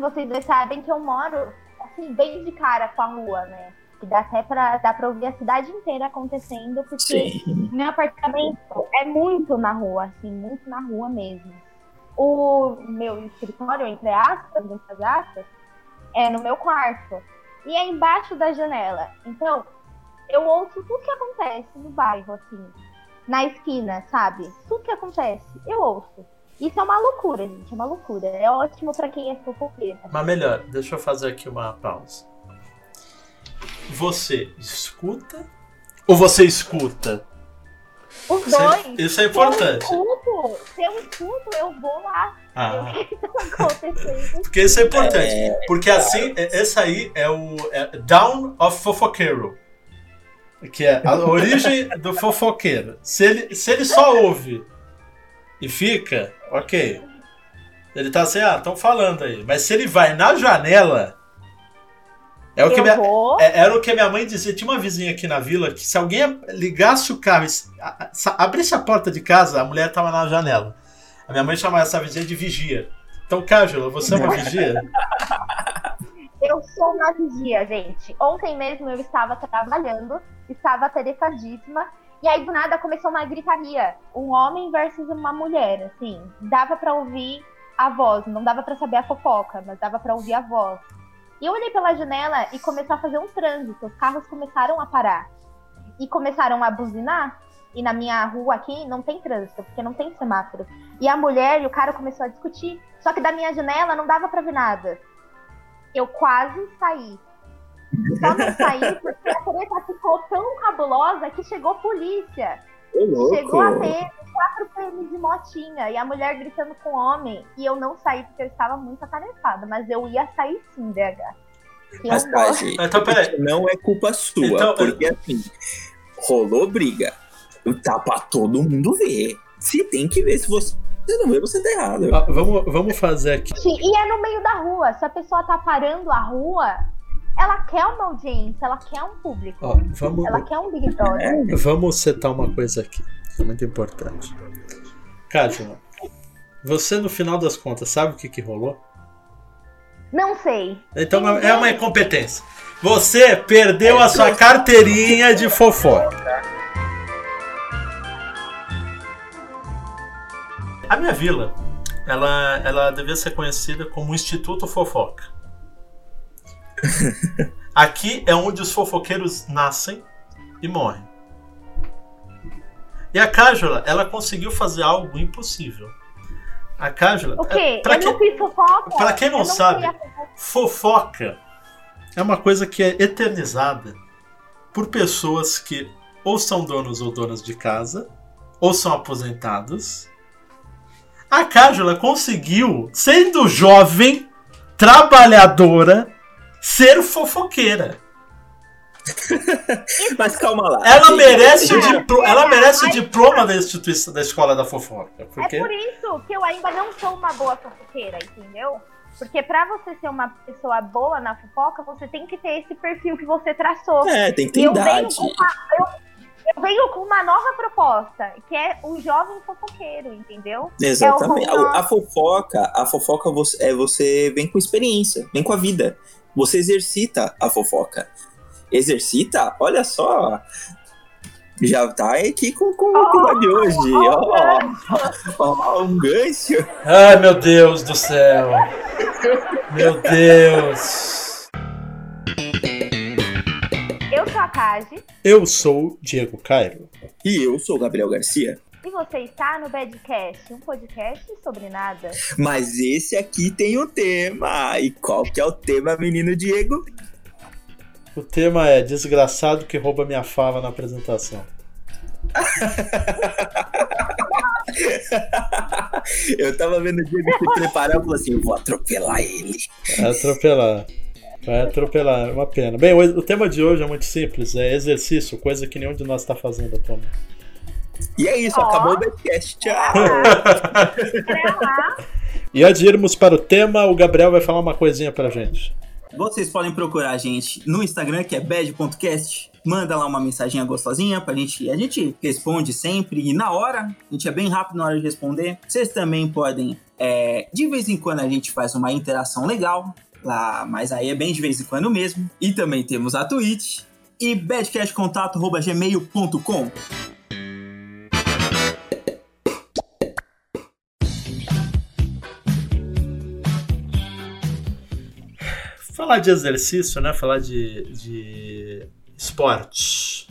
[0.00, 3.72] vocês dois sabem que eu moro assim, bem de cara com a rua, né?
[3.98, 7.68] Que dá até pra, dá pra ouvir a cidade inteira acontecendo, porque Sim.
[7.72, 11.52] meu apartamento é muito na rua, assim, muito na rua mesmo.
[12.16, 15.44] O meu escritório, entre aspas, muitas aspas,
[16.14, 17.22] é no meu quarto.
[17.66, 19.10] E é embaixo da janela.
[19.26, 19.64] Então,
[20.28, 22.66] eu ouço tudo que acontece no bairro, assim.
[23.28, 24.50] Na esquina, sabe?
[24.66, 26.24] Tudo que acontece, eu ouço.
[26.60, 27.72] Isso é uma loucura, gente.
[27.72, 28.26] É uma loucura.
[28.28, 29.98] É ótimo pra quem é fofoqueira.
[30.12, 32.26] Mas melhor, deixa eu fazer aqui uma pausa.
[33.90, 35.46] Você escuta
[36.06, 37.24] ou você escuta?
[38.28, 38.98] Os Isso é- dois.
[38.98, 39.86] isso é Se importante.
[39.92, 42.36] eu escuto, se eu escuto, eu vou lá.
[42.54, 42.92] Ah.
[42.92, 43.28] ver o que tá
[43.64, 44.42] acontecendo.
[44.42, 45.32] Porque isso é importante.
[45.34, 49.56] É, Porque assim, é- esse aí é o é Down of Fofoqueiro.
[50.72, 52.98] Que é a origem do fofoqueiro.
[53.02, 54.62] Se ele, se ele só ouve
[55.60, 57.02] e fica, ok.
[57.94, 59.44] Ele tá assim, ah, estão falando aí.
[59.44, 61.16] Mas se ele vai na janela.
[62.56, 62.98] É o que minha,
[63.40, 64.54] é- era o que minha mãe dizia.
[64.54, 67.48] Tinha uma vizinha aqui na vila que se alguém ligasse o carro, e
[68.36, 70.76] abrisse a porta de casa, a mulher tava na janela.
[71.26, 72.90] A minha mãe chamava essa vizinha de vigia.
[73.26, 74.74] Então, Cájula, você é uma vigia?
[76.42, 78.16] Eu sou uma vigia, gente.
[78.18, 80.18] Ontem mesmo eu estava trabalhando,
[80.48, 81.86] estava tarefadíssima,
[82.22, 83.96] e aí do nada começou uma gritaria.
[84.14, 86.20] Um homem versus uma mulher, assim.
[86.40, 87.44] Dava pra ouvir
[87.78, 90.78] a voz, não dava pra saber a fofoca, mas dava pra ouvir a voz.
[91.40, 93.86] E eu olhei pela janela e começou a fazer um trânsito.
[93.86, 95.30] Os carros começaram a parar.
[95.98, 97.40] E começaram a buzinar.
[97.74, 100.66] E na minha rua aqui não tem trânsito, porque não tem semáforo.
[101.00, 102.82] E a mulher e o cara começou a discutir.
[103.00, 105.00] Só que da minha janela não dava pra ver nada.
[105.94, 107.18] Eu quase saí.
[108.20, 112.62] Só não saí porque a treta ficou tão cabulosa que chegou polícia.
[112.94, 113.34] ô.
[113.34, 115.90] Chegou a PM, 4 PM de motinha.
[115.90, 117.44] E a mulher gritando com o homem.
[117.56, 119.66] E eu não saí porque eu estava muito atarefada.
[119.66, 121.18] Mas eu ia sair sim, DH.
[122.04, 123.38] Mas, eu tá, gente, Então, peraí.
[123.40, 125.42] não é culpa sua, Então, porque assim,
[126.16, 127.12] rolou briga.
[127.82, 129.36] Tá pra todo mundo ver.
[129.58, 130.76] Se tem que ver, se você
[131.18, 132.14] não vê, você tá errado.
[132.14, 133.52] Ah, vamos, vamos fazer aqui.
[133.66, 134.92] E é no meio da rua.
[134.94, 136.76] Se a pessoa tá parando a rua,
[137.40, 139.58] ela quer uma audiência, ela quer um público.
[139.62, 141.56] Ó, vamos, Ela quer um Big Brother.
[141.56, 143.02] vamos setar uma coisa aqui.
[143.34, 144.34] que É muito importante.
[145.30, 145.80] Cátia,
[146.62, 148.78] você no final das contas sabe o que, que rolou?
[150.12, 150.78] Não sei.
[150.94, 152.44] Então é uma incompetência.
[152.82, 156.42] Você perdeu a sua carteirinha de fofoca.
[160.88, 161.54] A minha vila,
[162.06, 165.39] ela, ela devia ser conhecida como Instituto Fofoca.
[167.74, 170.02] Aqui é onde os fofoqueiros nascem
[170.62, 171.08] e morrem.
[173.12, 175.90] E a Cájula, ela conseguiu fazer algo impossível.
[176.78, 177.36] A Cájula.
[177.38, 177.80] O quê?
[177.82, 178.96] pra eu não fiz fofoca?
[178.96, 179.90] pra quem não Eu sabe-.
[180.36, 181.38] Fofoca
[182.16, 183.94] é uma coisa que é eternizada
[184.72, 185.90] por pessoas que
[186.24, 188.08] ou são donos ou donas de casa,
[188.60, 190.08] ou são aposentados.
[191.30, 194.28] A Cájula conseguiu, sendo jovem,
[194.76, 196.12] trabalhadora,
[196.60, 197.98] ser fofoqueira.
[200.18, 200.80] Mas calma lá.
[200.86, 204.64] Ela Gente, merece o, gente, diplo- ela merece o diploma da instituição da escola da
[204.64, 205.26] fofoca.
[205.34, 208.80] Porque É por isso que eu ainda não sou uma boa fofoqueira, entendeu?
[209.18, 213.16] Porque pra você ser uma pessoa boa na fofoca, você tem que ter esse perfil
[213.16, 214.08] que você traçou.
[214.08, 215.16] É, tem que ter eu venho, idade.
[215.16, 215.86] com uma, eu,
[216.56, 220.70] eu venho com uma nova proposta, que é o jovem fofoqueiro, entendeu?
[220.80, 221.48] Exatamente.
[221.48, 225.42] É o home a, a fofoca, a fofoca você, é você vem com experiência, vem
[225.42, 225.98] com a vida.
[226.34, 228.08] Você exercita a fofoca.
[228.70, 229.56] Exercita?
[229.58, 230.40] Olha só.
[231.62, 233.92] Já tá aqui com, com o tema de hoje.
[235.38, 236.54] Ó, ó, um gancho.
[236.84, 238.50] Ai, meu Deus do céu.
[239.72, 241.48] Meu Deus.
[244.10, 246.88] Eu sou a Kaji Eu sou Diego Cairo.
[247.24, 248.58] E eu sou o Gabriel Garcia.
[248.84, 252.10] E você está no Badcast, um podcast sobre nada.
[252.38, 254.78] Mas esse aqui tem um tema.
[254.78, 256.84] E qual que é o tema, menino Diego?
[258.16, 261.44] O tema é desgraçado que rouba minha fala na apresentação.
[266.38, 269.58] Eu tava vendo o Diego se preparar e falou assim: eu vou atropelar ele.
[269.98, 270.86] Vai atropelar.
[271.44, 272.78] Vai atropelar, é uma pena.
[272.78, 276.04] Bem, o, o tema de hoje é muito simples, é exercício, coisa que nenhum de
[276.04, 277.08] nós está fazendo atualmente.
[278.20, 278.64] E é isso, Ó.
[278.64, 279.58] acabou o podcast.
[279.58, 279.74] Tchau.
[282.52, 285.72] E antes de irmos para o tema, o Gabriel vai falar uma coisinha pra gente.
[286.16, 291.20] Vocês podem procurar a gente no Instagram, que é bad.cast, manda lá uma mensaginha gostosinha
[291.20, 291.70] pra gente.
[291.70, 293.82] A gente responde sempre e na hora.
[293.82, 295.56] A gente é bem rápido na hora de responder.
[295.68, 296.76] Vocês também podem.
[296.98, 299.94] é, de vez em quando a gente faz uma interação legal.
[300.24, 302.28] Lá, mas aí é bem de vez em quando mesmo.
[302.40, 303.82] E também temos a Twitch
[304.20, 306.70] e badcastcontato.gmail.com.
[316.10, 317.12] Falar de exercício, né?
[317.12, 318.86] Falar de, de
[319.16, 320.26] esporte.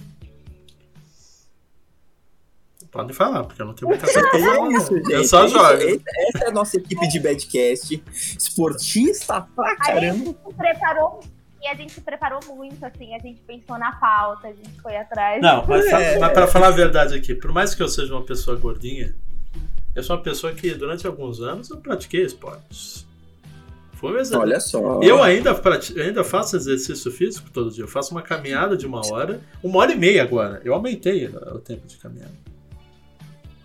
[2.91, 4.27] Pode falar, porque eu não tenho muita falar.
[4.35, 5.09] É isso, gente.
[5.13, 5.63] Eu só É jogo.
[5.63, 6.01] essa-
[6.35, 8.03] Essa é a nossa equipe de Badcast.
[8.37, 10.25] Esportista pra A caramba.
[10.25, 11.19] gente se preparou
[11.61, 14.97] e a gente se preparou muito, assim, a gente pensou na pauta, a gente foi
[14.97, 15.41] atrás.
[15.41, 16.19] Não, mas, É.
[16.19, 19.15] mas pra falar a verdade aqui, por mais que eu seja uma pessoa gordinha,
[19.95, 23.07] eu sou uma pessoa que durante alguns anos eu pratiquei esportes.
[23.99, 24.39] Foi um exercício.
[24.39, 24.99] Olha só.
[25.03, 25.49] Eu ainda,
[25.95, 27.83] eu ainda faço exercício físico todo dia.
[27.83, 30.61] Eu faço uma caminhada de uma hora, uma hora e meia agora.
[30.63, 32.31] Eu aumentei o tempo de caminhada.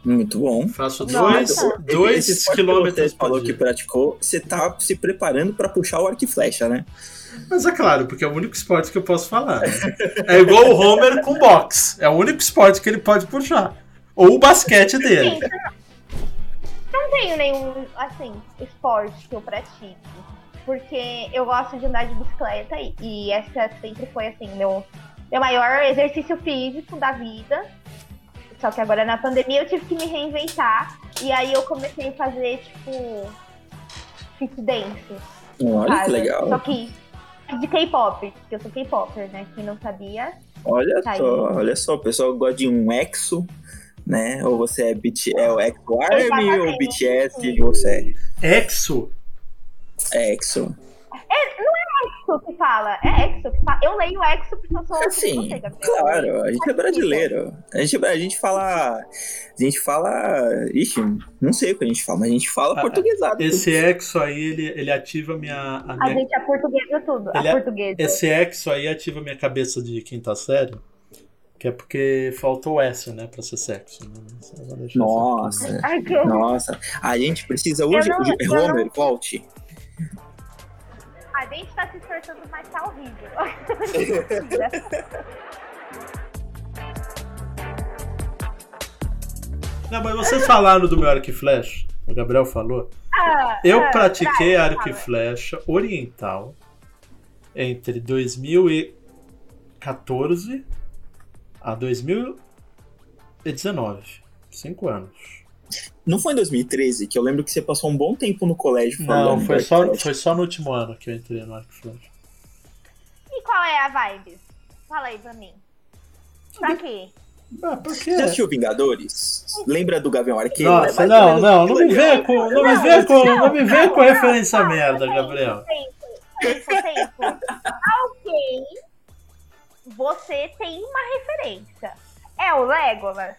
[0.04, 0.68] Muito bom.
[0.68, 1.14] Faço Nossa.
[1.16, 3.52] dois, Esse dois que quilômetros você falou dia.
[3.52, 6.84] que praticou, você tá se preparando pra puxar o arco e flecha, né?
[7.48, 9.60] Mas é claro, porque é o único esporte que eu posso falar.
[9.60, 9.72] né?
[10.26, 11.96] É igual o Homer com boxe.
[12.00, 13.76] É o único esporte que ele pode puxar.
[14.14, 15.38] Ou o basquete dele.
[16.94, 19.96] Não tenho nenhum, assim, esporte que eu pratique.
[20.64, 24.84] Porque eu gosto de andar de bicicleta e, e essa sempre foi, assim, meu,
[25.30, 27.66] meu maior exercício físico da vida.
[28.60, 30.96] Só que agora na pandemia eu tive que me reinventar.
[31.20, 33.28] E aí eu comecei a fazer, tipo,
[34.38, 35.14] fit dance.
[35.62, 36.10] Olha que sabe?
[36.12, 36.48] legal.
[36.48, 36.92] Só que
[37.60, 39.46] de K-pop, porque eu sou K-popper, né?
[39.54, 40.32] Quem não sabia.
[40.64, 41.18] Olha Tá aí.
[41.18, 41.94] só, olha só.
[41.94, 43.46] O pessoal gosta de um exo,
[44.06, 44.44] né?
[44.44, 49.10] Ou você é, BT, é o Exo Army ou BTS que você Exo.
[50.12, 50.76] é exo.
[51.14, 53.80] Exo que fala, é Exo que fala.
[53.82, 55.78] Eu leio Exo porque eu sou Assim, você, Gabriel.
[55.80, 57.54] claro, a gente é brasileiro.
[57.72, 58.96] A gente, a gente fala.
[58.98, 60.50] A gente fala.
[60.74, 61.00] Ixi,
[61.40, 63.42] não sei o que a gente fala, mas a gente fala Ah, portuguesado.
[63.42, 65.54] Esse exo aí, ele, ele ativa a minha.
[65.54, 67.30] A A minha gente é portuguesa tudo.
[67.34, 67.96] Ele a é- portuguesa.
[67.98, 70.74] esse exo aí ativa a minha cabeça de quinta série.
[71.64, 73.26] Que é porque faltou S, né?
[73.26, 74.06] Pra ser sexo.
[74.06, 74.12] Né?
[74.96, 75.80] Nossa.
[75.82, 76.12] Ai, que.
[76.12, 78.06] Nossa, a gente precisa hoje.
[78.10, 79.42] não- eu não- Homer, volte.
[81.34, 83.30] A gente tá se esforçando, mas tá horrível.
[89.90, 91.86] Não, mas vocês falaram do meu arco e flecha.
[92.06, 92.90] O Gabriel falou.
[93.14, 96.54] Ah, Eu ah, pratiquei vai, arco e flecha oriental
[97.56, 100.66] entre 2014
[101.64, 104.22] a 2019.
[104.50, 105.10] Cinco anos.
[106.06, 109.04] Não foi em 2013 que eu lembro que você passou um bom tempo no colégio
[109.06, 109.40] falando.
[109.40, 111.74] Não, foi só, e foi só no último ano que eu entrei no arco e
[111.74, 112.10] flecha.
[113.32, 114.38] E qual é a vibe?
[114.88, 115.52] Fala aí pra mim.
[116.58, 117.08] Pra quê?
[117.62, 118.16] Ah, por quê?
[118.16, 119.46] Já assistiu Vingadores?
[119.66, 120.70] Lembra do Gavião Arqueiro?
[120.70, 123.88] Nossa, É não, não, não me venha com, não me venha com, não me venha
[123.88, 125.64] com referência merda, Gabriel.
[125.64, 125.94] Tempo,
[126.40, 127.38] tempo, tempo.
[128.02, 128.64] Alguém,
[129.86, 131.92] você tem uma referência.
[132.38, 133.36] É o Legolas?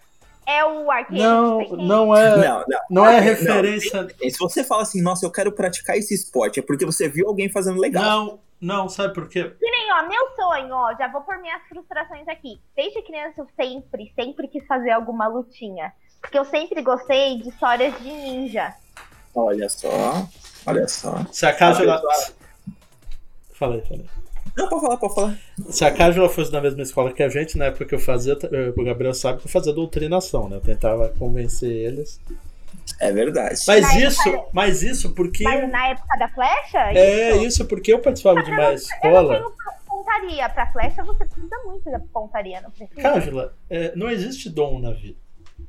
[0.47, 1.23] É o arqueiro?
[1.23, 2.79] Não, não é, Não, não.
[2.89, 4.07] não é Não, referência.
[4.21, 7.27] E se você fala assim, nossa, eu quero praticar esse esporte, é porque você viu
[7.27, 8.03] alguém fazendo legal.
[8.03, 9.55] Não, não, sabe por quê?
[9.59, 12.61] Que nem, ó, meu sonho, ó, já vou por minhas frustrações aqui.
[12.75, 15.91] Desde criança eu sempre, sempre quis fazer alguma lutinha.
[16.21, 18.73] Porque eu sempre gostei de histórias de ninja.
[19.33, 19.89] Olha só,
[20.67, 21.25] olha só.
[21.31, 21.95] Se a Cájula.
[22.01, 22.35] pessoa-
[23.53, 24.05] Falei, falei.
[24.55, 25.37] Não, pode falar, pode falar.
[25.69, 28.37] Se a Cájula fosse na mesma escola que a gente, na época que eu fazia,
[28.51, 30.57] eh, o Gabriel sabe que eu fazia doutrinação, né?
[30.57, 32.19] Eu tentava convencer eles.
[32.99, 33.59] É verdade.
[33.67, 35.43] Mas Mas, isso, cara, mas isso porque.
[35.43, 37.45] Mas na época da flecha, É, isso.
[37.45, 39.37] isso porque eu participava de uma Eu não escola.
[39.37, 39.53] tenho
[39.87, 40.49] pontaria.
[40.49, 43.01] Pra flecha você precisa muito da pontaria, não precisa?
[43.01, 45.17] Cájula, é, não existe dom na vida.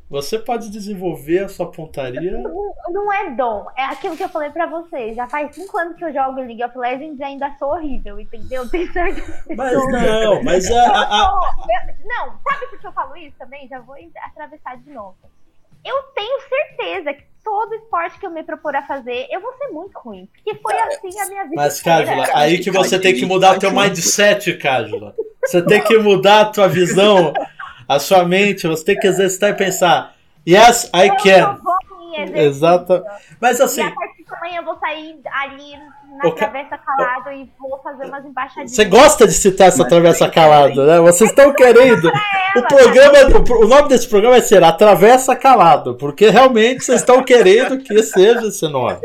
[0.09, 2.39] Você pode desenvolver a sua pontaria.
[2.39, 5.17] Não, não é dom, é aquilo que eu falei pra vocês.
[5.17, 8.69] Já faz cinco anos que eu jogo League of Legends e ainda sou horrível, entendeu?
[8.69, 9.25] Tem certas
[9.57, 11.41] Mas não, mas a, a-
[12.05, 13.67] não, sabe por que eu falo isso também?
[13.69, 15.17] Já vou atravessar de novo.
[15.85, 19.69] Eu tenho certeza que todo esporte que eu me propor a fazer, eu vou ser
[19.69, 20.29] muito ruim.
[20.35, 21.81] Porque foi assim a minha vida Mas.
[21.83, 25.15] Cájula, aí que você tem que mudar o teu mindset, Cájula.
[25.45, 27.33] Você tem que mudar a tua visão,
[27.89, 30.15] a sua mente, você tem que exercitar e pensar,
[30.47, 31.59] yes, I can.
[32.35, 33.05] Exata.
[33.41, 35.75] Mas E assim, a partir de amanhã eu vou sair ali
[36.17, 38.71] na travessa calado e vou fazer umas embaixadinhas.
[38.71, 41.01] você gosta de citar essa travessa calada, né?
[41.01, 42.11] Vocês estão querendo.
[42.57, 43.19] O programa,
[43.61, 48.47] o nome desse programa vai ser Atravessa Calado, porque realmente vocês estão querendo que seja
[48.47, 48.99] esse nome.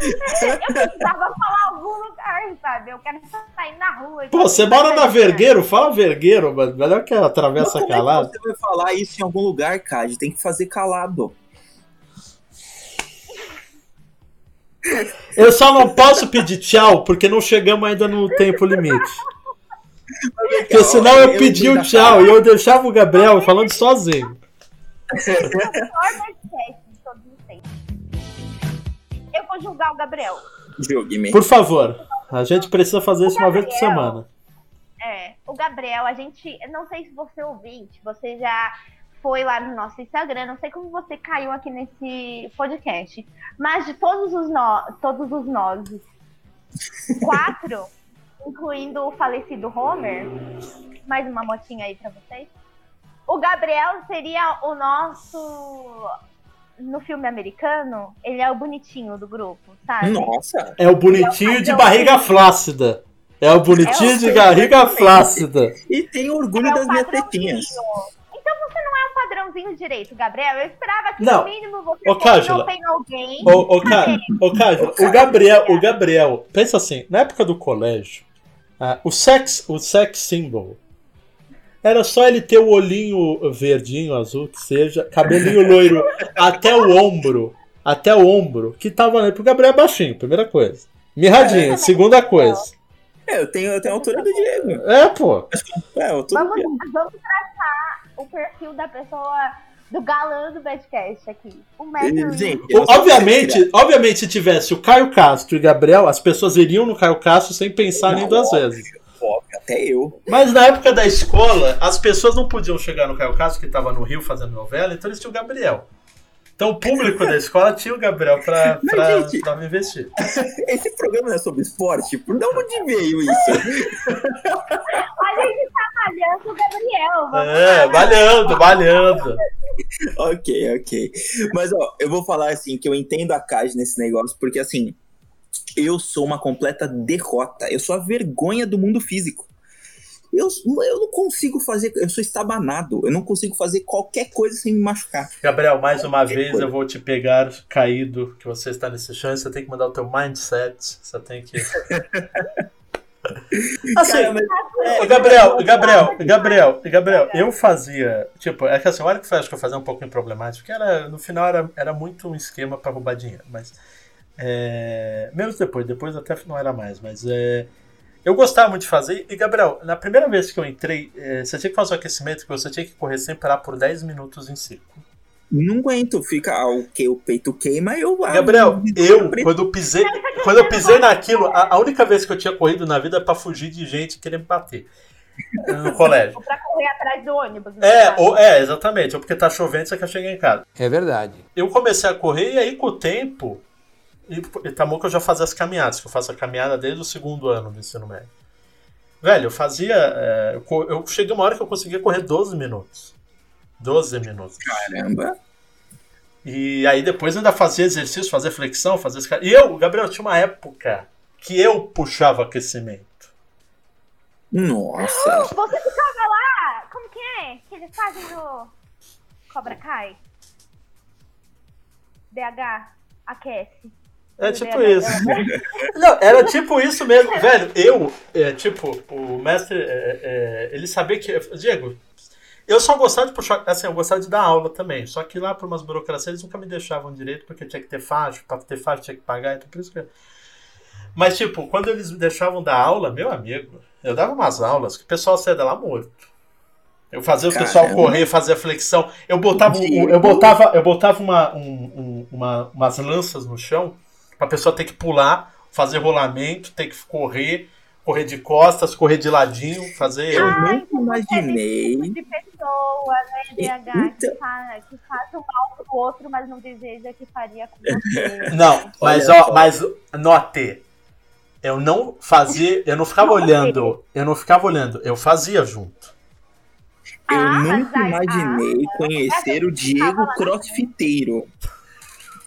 [0.00, 2.90] Eu precisava falar algum lugar, sabe?
[2.90, 3.20] Eu quero
[3.54, 4.26] sair na rua.
[4.30, 5.62] Pô, você mora na Vergueiro?
[5.62, 6.76] Fala Vergueiro, mano.
[6.76, 8.28] Melhor que atravessa Mas como calado.
[8.28, 10.18] É que você vai falar isso em algum lugar, Cade?
[10.18, 11.34] Tem que fazer calado.
[15.36, 19.10] Eu só não posso pedir tchau porque não chegamos ainda no tempo limite.
[20.34, 24.36] Porque senão eu pedi o tchau e eu deixava o Gabriel falando sozinho.
[29.34, 30.36] Eu vou julgar o Gabriel.
[30.78, 31.30] Julgue-me.
[31.30, 33.90] Por favor, a gente precisa fazer isso uma vez por Gabriel.
[33.90, 34.28] semana.
[35.02, 36.58] É, o Gabriel, a gente.
[36.70, 38.72] Não sei se você é ouvinte, você já
[39.22, 43.26] foi lá no nosso Instagram, não sei como você caiu aqui nesse podcast.
[43.58, 45.88] Mas de todos os nós, todos os nós,
[47.22, 47.84] quatro,
[48.46, 50.26] incluindo o falecido Homer,
[51.06, 52.48] mais uma motinha aí pra vocês.
[53.26, 56.10] O Gabriel seria o nosso.
[56.80, 60.10] No filme americano, ele é o bonitinho do grupo, sabe?
[60.10, 60.74] Nossa.
[60.78, 63.04] É o bonitinho de barriga flácida.
[63.40, 65.72] É o bonitinho de barriga flácida.
[65.88, 67.66] E tem orgulho É o das minhas tetinhas.
[67.70, 70.56] Então você não é um padrãozinho direito, Gabriel.
[70.58, 71.38] Eu esperava que Não.
[71.40, 72.66] no mínimo você Ô, Cájula.
[72.66, 73.42] tem alguém.
[73.46, 78.24] Ô, ô, Ca- ô, Cássio, o Gabriel, o Gabriel, pensa assim, na época do colégio,
[78.78, 80.76] ah, o sex, o sex symbol
[81.82, 86.02] era só ele ter o olhinho verdinho, azul, que seja, cabelinho loiro
[86.36, 90.86] até o ombro, até o ombro, que tava ali pro Gabriel é baixinho, primeira coisa.
[91.16, 92.60] Mirradinho, segunda coisa.
[93.26, 94.70] É, eu tenho, eu tenho a altura do Diego.
[94.90, 95.48] É, pô.
[95.96, 96.76] É, a altura do Vamos, Diego.
[96.92, 99.52] vamos traçar o perfil da pessoa,
[99.90, 101.62] do galã do podcast aqui.
[101.78, 106.56] O metro Gente, Obviamente, obviamente, se tivesse o Caio Castro e o Gabriel, as pessoas
[106.56, 108.70] iriam no Caio Castro sem pensar nem Não, duas óbvio.
[108.70, 108.99] vezes.
[109.72, 110.20] Até eu.
[110.28, 113.92] Mas na época da escola, as pessoas não podiam chegar no Caio Castro, que estava
[113.92, 115.86] no Rio fazendo novela, então eles tinham o Gabriel.
[116.54, 120.10] Então o público da escola tinha o Gabriel pra, Mas, pra, gente- pra me investir.
[120.68, 122.18] Esse programa não é sobre esporte?
[122.18, 123.50] Por de onde veio isso?
[123.50, 123.88] A gente
[125.70, 127.30] tá malhando o Gabriel.
[127.30, 129.36] Vamos É, malhando, malhando.
[130.18, 131.10] ok, ok.
[131.54, 134.94] Mas, ó, eu vou falar assim, que eu entendo a Kaj nesse negócio, porque assim,
[135.76, 137.68] eu sou uma completa derrota.
[137.72, 139.48] Eu sou a vergonha do mundo físico.
[140.32, 140.48] Eu,
[140.84, 143.00] eu não consigo fazer, eu sou estabanado.
[143.04, 145.28] Eu não consigo fazer qualquer coisa sem me machucar.
[145.42, 146.66] Gabriel, mais uma Que vez coisa.
[146.66, 149.92] eu vou te pegar caído, que você está nesse chão, você tem que mudar o
[149.92, 151.56] teu mindset, você tem que...
[153.98, 158.26] Assim, Cara, mas- Ô, Gabriel, Gabriel, Gabriel, Gabriel, eu fazia.
[158.38, 160.72] Tipo, é que assim, olha que eu acho que eu fazia um pouquinho problemático, porque
[160.82, 163.74] era, no final era, era muito um esquema pra roubar dinheiro, mas.
[164.38, 167.66] É, menos depois, depois até não era mais, mas é,
[168.24, 169.26] eu gostava muito de fazer.
[169.28, 172.42] E, Gabriel, na primeira vez que eu entrei, é, você tinha que fazer o aquecimento,
[172.42, 175.04] que você tinha que correr sem parar por 10 minutos em círculo.
[175.50, 179.44] Não aguento, fica ah, o que o peito queima, eu ah, Gabriel, eu, preto.
[179.44, 180.04] quando eu pisei,
[180.44, 183.20] quando eu pisei naquilo, a, a única vez que eu tinha corrido na vida é
[183.20, 184.86] pra fugir de gente querendo me bater
[185.66, 186.36] no colégio.
[186.36, 187.72] Ou pra correr atrás do ônibus.
[187.80, 189.16] É, ou, é, exatamente.
[189.16, 190.64] Ou porque tá chovendo, você quer chegar em casa.
[190.78, 191.34] É verdade.
[191.56, 193.60] Eu comecei a correr e aí com o tempo.
[194.30, 197.04] E, tá que eu já fazia as caminhadas, que eu faço a caminhada desde o
[197.04, 198.28] segundo ano do ensino médio.
[199.20, 199.94] Velho, eu fazia.
[199.94, 200.56] é,
[200.88, 203.12] eu, cheguei uma hora que eu conseguia correr 12 minutos.
[203.80, 204.56] 12 minutos.
[204.58, 205.36] Caramba.
[206.44, 209.18] E aí depois eu ainda fazia exercício, fazia flexão, fazia.
[209.18, 211.06] esse E eu, Gabriel, tinha uma época
[211.38, 213.04] que eu puxava aquecimento.
[214.52, 215.44] Nossa.
[215.44, 217.58] Você ficava lá, como que é?
[217.68, 218.68] Que eles fazem no
[219.52, 220.16] Cobra Kai?
[222.32, 222.92] DH,
[223.26, 223.99] aquece.
[224.40, 224.88] É tipo DH.
[224.88, 225.24] isso.
[225.96, 227.30] Não, era tipo isso mesmo.
[227.38, 231.38] Velho, eu, é, tipo, o mestre, é, é, ele sabia que.
[231.56, 231.94] Diego,
[232.66, 233.62] eu só gostava de puxar.
[233.66, 235.06] Assim, eu gostava de dar aula também.
[235.06, 238.00] Só que lá por umas burocracias eles nunca me deixavam direito, porque tinha que ter
[238.00, 240.02] faixa, pra ter faixa tinha que pagar, então por isso que.
[241.14, 245.02] Mas, tipo, quando eles me deixavam dar aula, meu amigo, eu dava umas aulas que
[245.04, 246.10] o pessoal saía de lá morto.
[247.10, 248.02] Eu fazia o pessoal Caramba.
[248.04, 249.10] correr, fazia flexão.
[249.28, 253.94] Eu botava, um- eu botava, eu botava uma, um- um- uma- umas lanças no chão
[254.40, 257.68] pra pessoa ter que pular, fazer rolamento, ter que correr,
[258.02, 260.32] correr de costas, correr de ladinho, fazer.
[260.32, 261.90] Eu Ai, nunca imaginei.
[261.96, 263.14] Tipo de pessoa,
[263.58, 267.26] né, DH, que Então- faz, que faz o mal pro outro, mas não deseja que
[267.26, 268.50] faria com você.
[268.56, 269.84] Não, mas Olha ó, mas
[270.18, 270.82] note,
[271.62, 276.14] eu não fazia, eu não ficava olhando, eu não ficava olhando, eu fazia junto.
[277.30, 281.46] Eu Ah, nunca imaginei ah, conhecer o Diego crossfiteiro.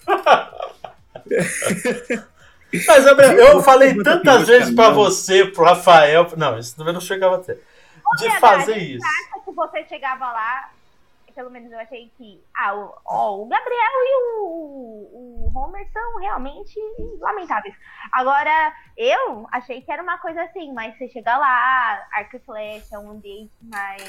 [2.86, 5.04] Mas Gabriel, eu falei tantas vezes pra caminhão.
[5.04, 7.62] você, pro Rafael, não, isso também não chegava a ter.
[8.18, 9.06] De fazer você isso.
[9.06, 10.70] acha que você chegava lá,
[11.34, 12.42] pelo menos eu achei que.
[12.56, 16.78] Ah, o, ó, o Gabriel e o, o Homer são realmente
[17.20, 17.74] lamentáveis.
[18.12, 22.98] Agora, eu achei que era uma coisa assim, mas você chega lá, arco e flecha,
[22.98, 24.02] um ambiente mais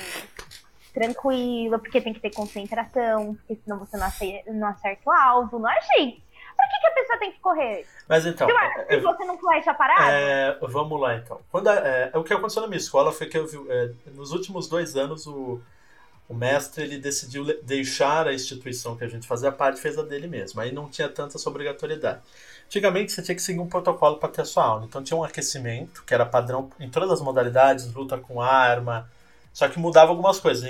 [0.93, 5.59] tranquilo, porque tem que ter concentração, porque senão você não acerta, não acerta o alvo.
[5.59, 6.23] Não achei.
[6.65, 7.85] Por que, que a pessoa tem que correr?
[8.07, 8.47] Mas então.
[8.47, 8.55] Se,
[8.87, 10.03] se é, você não flecha parado?
[10.03, 11.39] é, vamos lá então.
[11.51, 14.31] Quando, é, é, o que aconteceu na minha escola foi que eu vi, é, nos
[14.31, 15.61] últimos dois anos o,
[16.27, 20.27] o mestre ele decidiu deixar a instituição que a gente fazia parte fez a dele
[20.27, 20.59] mesmo.
[20.59, 22.21] Aí não tinha tanta essa obrigatoriedade.
[22.65, 24.85] Antigamente você tinha que seguir um protocolo para ter a sua aula.
[24.85, 29.09] Então tinha um aquecimento que era padrão em todas as modalidades, luta com arma.
[29.55, 30.69] Só que mudava algumas coisas.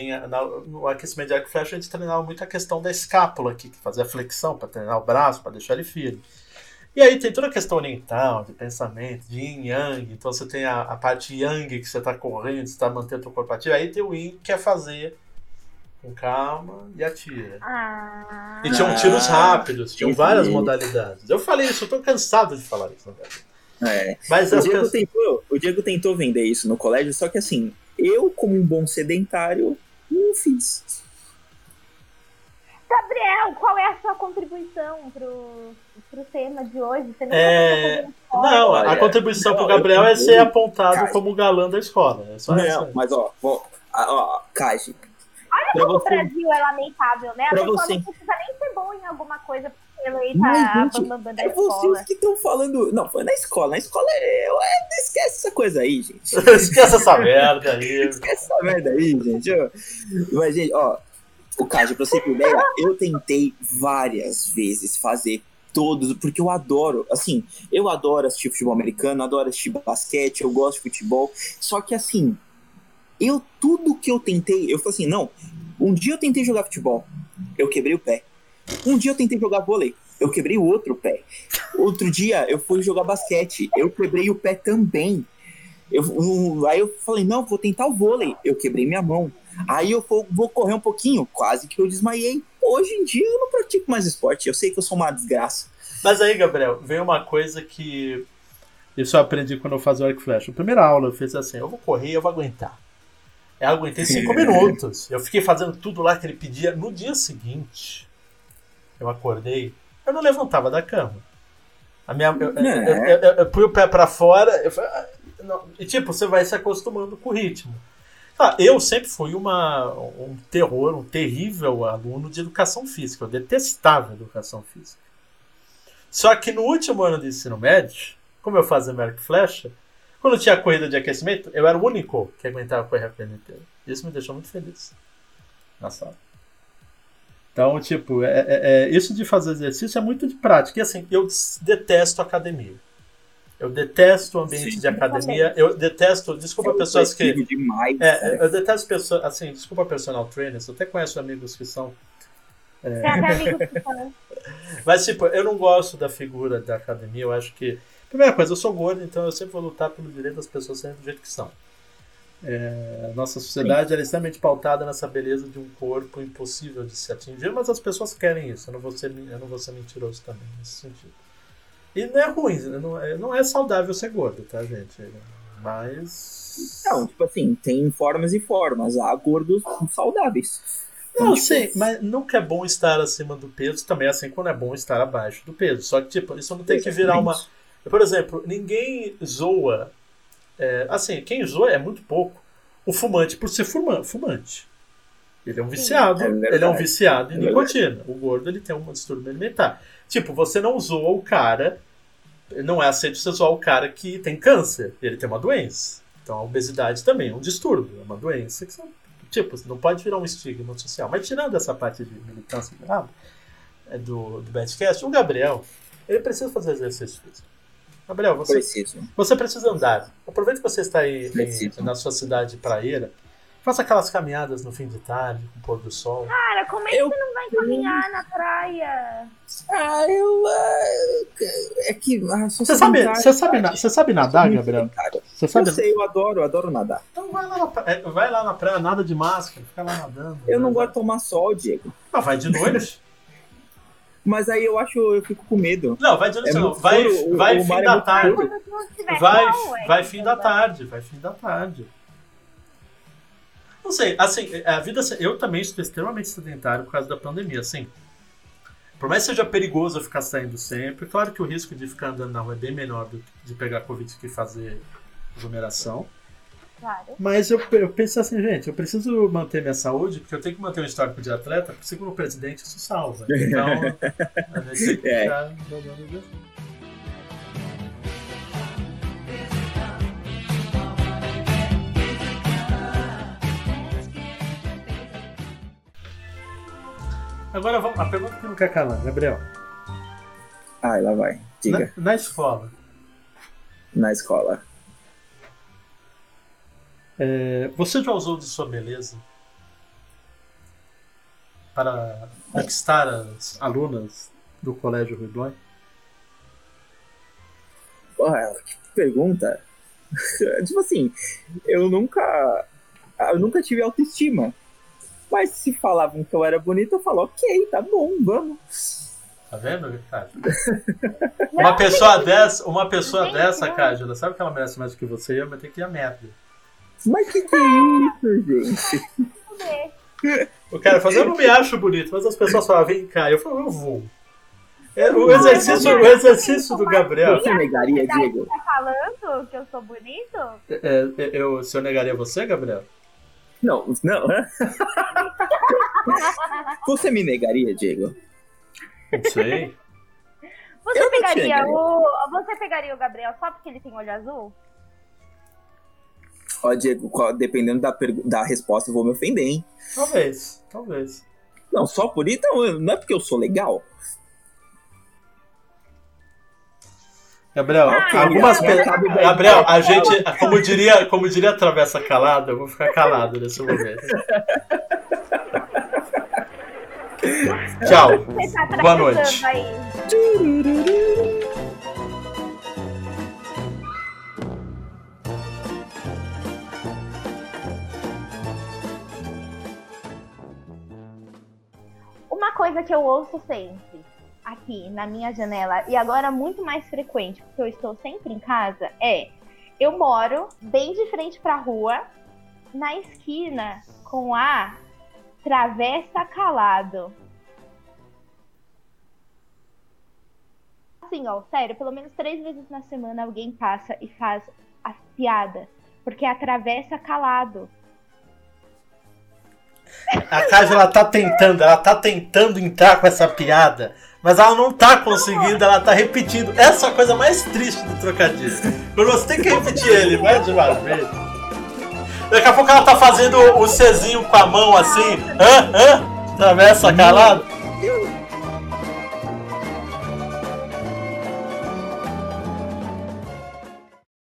[0.67, 3.67] No aquecimento de arco e flecha a gente treinava muito a questão da escápula aqui,
[3.69, 6.21] que fazia flexão para treinar o braço, para deixar ele firme.
[6.95, 10.07] E aí tem toda a questão oriental, de pensamento, de yin yang.
[10.13, 13.31] Então você tem a, a parte yang que você está correndo, você está mantendo o
[13.31, 13.73] corpo ativo.
[13.73, 15.17] Aí tem o yin que é fazer
[16.03, 17.57] com calma e atira.
[17.63, 21.27] Ah, E tinham Ah, tiros rápidos, tinham várias modalidades.
[21.27, 23.11] Eu falei isso, eu tô cansado de falar isso.
[23.81, 24.15] É.
[24.29, 24.91] Mas O Diego, pessoas.
[24.91, 28.85] tentou, o Diego tentou vender isso no colégio, só que assim, eu, como um bom
[28.87, 29.77] sedentário,
[30.09, 31.03] não fiz.
[32.89, 35.73] Gabriel, qual é a sua contribuição pro,
[36.11, 37.13] pro tema de hoje?
[37.17, 38.09] Você não É, tá
[38.41, 41.11] Não, a Olha, contribuição não, pro Gabriel eu é ser apontado cara.
[41.11, 42.25] como o galã da escola.
[42.33, 42.91] É só Não, essa.
[42.93, 43.61] mas ó, ó,
[43.93, 44.95] ó Kaji,
[45.51, 46.09] Olha pra como o você.
[46.09, 47.45] Brasil é lamentável, né?
[47.45, 47.93] A Pra pessoa você.
[47.95, 49.71] não precisa nem ser boa em alguma coisa
[50.11, 51.91] ser eleita Mas, a gente, É escola.
[51.93, 52.91] vocês que estão falando.
[52.91, 53.71] Não, foi na escola.
[53.71, 54.47] Na escola é.
[54.47, 56.21] é- Esquece essa coisa aí, gente.
[56.55, 58.07] Esquece essa merda aí.
[58.09, 59.51] Esquece essa merda aí, gente.
[60.33, 60.97] Mas, gente, ó.
[61.57, 67.05] O Kaji, pra você ter ideia, eu tentei várias vezes fazer todos, porque eu adoro,
[67.09, 71.95] assim, eu adoro assistir futebol americano, adoro assistir basquete, eu gosto de futebol, só que
[71.95, 72.37] assim,
[73.19, 75.29] eu, tudo que eu tentei, eu falei assim, não,
[75.79, 77.05] um dia eu tentei jogar futebol,
[77.57, 78.23] eu quebrei o pé.
[78.85, 81.21] Um dia eu tentei jogar vôlei, eu quebrei o outro pé.
[81.77, 85.25] Outro dia eu fui jogar basquete, eu quebrei o pé também.
[85.91, 89.31] Eu, um, aí eu falei, não, vou tentar o vôlei, eu quebrei minha mão.
[89.67, 92.43] Aí eu vou, vou correr um pouquinho, quase que eu desmaiei.
[92.61, 95.67] Hoje em dia eu não pratico mais esporte, eu sei que eu sou uma desgraça.
[96.03, 98.25] Mas aí, Gabriel, vem uma coisa que.
[98.95, 100.51] Isso eu aprendi quando eu fazia o arco e flecha.
[100.51, 102.79] A primeira aula eu fiz assim: eu vou correr e eu vou aguentar.
[103.59, 105.09] Eu aguentei cinco minutos.
[105.09, 106.75] Eu fiquei fazendo tudo lá que ele pedia.
[106.75, 108.07] No dia seguinte,
[108.99, 109.73] eu acordei,
[110.05, 111.15] eu não levantava da cama.
[112.07, 113.13] A minha, eu, eu, É.
[113.13, 114.51] eu, eu, eu pus o pé pra fora.
[114.63, 115.07] Eu falei, ah,
[115.43, 115.63] não.
[115.79, 117.73] E tipo, você vai se acostumando com o ritmo.
[118.37, 123.25] Ah, eu sempre fui uma, um terror, um terrível aluno de educação física.
[123.25, 124.99] Eu detestava educação física.
[126.11, 129.71] Só que no último ano de ensino médio, como eu fazia e flecha,
[130.21, 133.61] quando tinha corrida de aquecimento, eu era o único que aguentava correr a corrida inteira.
[133.87, 134.93] Isso me deixou muito feliz
[135.79, 136.15] na sala.
[137.55, 140.77] Então, tipo, é, é- é- isso de fazer exercício é muito de prática.
[140.77, 141.25] E assim, eu
[141.61, 142.73] detesto academia.
[143.57, 144.79] Eu detesto o ambiente Sim.
[144.81, 145.53] de academia.
[145.55, 147.29] Eu detesto, desculpa pessoas que.
[147.29, 147.97] Eu demais.
[148.01, 151.93] É, eu detesto pessoas, assim, desculpa personal trainers, eu até conheço amigos que são.
[152.81, 154.13] Que falam.
[154.85, 157.79] Mas, tipo, eu não gosto da figura da academia, eu acho que.
[158.09, 160.97] Primeira coisa, eu sou gordo, então eu sempre vou lutar pelo direito das pessoas serem
[160.97, 161.49] do jeito que são.
[162.43, 167.11] É, a nossa sociedade é extremamente pautada nessa beleza de um corpo impossível de se
[167.11, 168.69] atingir, mas as pessoas querem isso.
[168.69, 171.13] Eu não vou ser, eu não vou ser mentiroso também nesse sentido.
[171.95, 175.01] E não é ruim, não é, não é saudável ser gordo, tá, gente?
[175.61, 176.83] Mas.
[176.85, 178.97] Não, tipo assim, tem formas e formas.
[178.97, 180.61] Há gordos saudáveis.
[181.17, 184.53] Não, Tipo, sei, mas nunca é bom estar acima do peso, também assim quando é
[184.53, 185.81] bom estar abaixo do peso.
[185.81, 187.33] Só que, tipo, isso não tem que virar uma.
[187.89, 189.91] Por exemplo, ninguém zoa.
[190.57, 192.41] É, assim, quem zoa é muito pouco.
[192.85, 194.67] O fumante por ser fuma- fumante.
[195.45, 196.23] Ele é um viciado.
[196.23, 198.01] é ele é um viciado em É nicotina.
[198.07, 199.81] O gordo ele tem um distúrbio alimentar.
[200.07, 201.79] Tipo, você não zoa o cara.
[202.63, 204.93] Não é aceito você zoar o cara que tem câncer.
[205.01, 206.01] Ele tem uma doença.
[206.23, 207.99] Então a obesidade também é um distúrbio.
[207.99, 208.83] É uma doença que você
[209.31, 211.09] Tipo, não pode virar um estigma social.
[211.09, 213.09] Mas tirando essa parte de militância grave,
[213.89, 215.65] é, do, do Badcast, o Gabriel,
[216.07, 217.47] ele precisa fazer exercício físico.
[218.07, 218.97] Gabriel, você, Preciso.
[219.17, 220.09] você precisa andar.
[220.27, 223.11] Aproveita que você está aí em- na sua cidade praieira.
[223.63, 226.27] Faça aquelas caminhadas no fim de tarde, com o pôr do sol.
[226.27, 229.27] Cara, como é que Eu- você não vai caminhar na praia?
[229.71, 230.43] Ah, eu.
[230.47, 231.23] ah,
[231.87, 232.21] é que.
[232.31, 234.87] ah, Você sabe, você sabe, na- você sabe nadar, Gabriel?
[235.33, 235.71] Você Eu sabe?
[235.71, 237.01] sei, eu adoro, eu adoro nadar.
[237.11, 240.37] Então vai lá, na praia, vai lá na praia, nada de máscara, fica lá nadando.
[240.47, 240.73] Eu não né?
[240.75, 241.91] gosto de tomar sol, Diego.
[242.13, 243.01] Ah, vai de noite.
[244.25, 245.95] Mas aí eu acho, eu fico com medo.
[246.01, 248.49] Não, vai de noite É Vai, escuro, o- vai o fim é da tarde.
[249.19, 250.43] Vai, é vai fim da vai.
[250.43, 251.85] tarde, vai fim da tarde.
[253.83, 254.99] Não sei, assim, a vida.
[255.19, 257.87] Eu também estou extremamente sedentário por causa da pandemia, assim.
[258.99, 262.31] Por mais que seja perigoso ficar saindo sempre, claro que o risco de ficar andando
[262.31, 264.81] na rua é bem menor do que de pegar Covid que fazer
[265.37, 266.07] aglomeração.
[266.79, 267.05] Claro.
[267.17, 270.61] Mas eu, eu penso assim, gente, eu preciso manter minha saúde, porque eu tenho que
[270.61, 273.25] manter um histórico de atleta, porque segundo o presidente isso salva.
[273.29, 275.21] Então, a gente tem que É.
[275.23, 276.23] ficar jogando
[287.53, 289.39] Agora vamos, a pergunta que não quer calar, Gabriel.
[290.83, 291.35] Ai, lá vai.
[291.35, 291.93] Na, Diga.
[291.97, 292.69] na escola,
[293.95, 294.61] Na escola.
[297.17, 299.17] É, você já usou de sua beleza
[301.73, 305.53] para conquistar as alunas do Colégio Rui?
[308.15, 309.61] Porra, que pergunta.
[310.65, 311.11] tipo assim,
[311.65, 312.65] eu nunca.
[313.19, 314.53] Eu nunca tive autoestima.
[315.31, 319.17] Mas se falavam que eu era bonita, eu falo, ok, tá bom, vamos.
[319.49, 320.31] Tá vendo, Ricardo?
[321.51, 325.33] Uma pessoa dessa, uma pessoa dessa, Cádia, sabe que ela merece mais do que você
[325.33, 326.27] e eu, mas tem que ir a merda.
[327.05, 329.09] Mas que que é isso, gente?
[330.71, 333.39] O cara fala, eu não me acho bonito, mas as pessoas falam, vem cá, eu
[333.39, 334.03] falo, eu vou.
[334.95, 337.37] É, o exercício, o exercício do Gabriel.
[337.37, 338.45] Você negaria, Diego?
[338.45, 340.37] Tá falando que eu sou bonito?
[340.69, 342.83] É, é, eu, se eu negaria você, Gabriel?
[343.61, 344.27] Não, não.
[346.87, 348.15] Você me negaria, Diego?
[349.11, 349.75] Não sei.
[350.83, 352.03] Você Eu pegaria o.
[352.29, 354.53] Você pegaria o Gabriel só porque ele tem olho azul?
[356.65, 359.65] Ó, Diego, qual- dependendo da, da resposta, eu vou me ofender, hein?
[359.93, 361.23] Talvez, talvez.
[361.71, 363.83] Não, só por isso, não, não é porque eu sou legal.
[367.55, 369.09] Gabriel, Ah, algumas então, pe-.
[369.21, 373.61] Gabriel, a gente, como diria, como diria a travessa calada, eu vou ficar calado nesse
[373.61, 374.05] momento.
[377.87, 378.09] Tchau.
[378.69, 379.41] Tá Boa noite.
[392.55, 394.03] Coisa que eu ouço sempre
[394.43, 398.91] aqui na minha janela, e agora muito mais frequente, porque eu estou sempre em casa,
[399.01, 399.29] é:
[399.79, 402.03] eu moro bem de frente pra rua,
[402.73, 404.75] na esquina com a
[405.43, 407.13] Travessa Calado.
[411.01, 414.43] Assim, ó, sério, pelo menos três vezes na semana alguém passa e faz
[414.83, 415.67] as piadas.
[416.03, 417.69] Porque atravessa calado.
[420.29, 424.71] A Cádia, ela tá tentando, ela tá tentando entrar com essa piada, mas ela não
[424.71, 426.53] tá conseguindo, ela tá repetindo.
[426.57, 428.73] Essa é a coisa mais triste do trocadilho.
[428.93, 431.07] Quando você tem que repetir ele mais de uma vez.
[432.29, 436.35] Daqui a pouco ela tá fazendo o Czinho com a mão assim, hã, hã?
[436.37, 437.54] Travessa calado.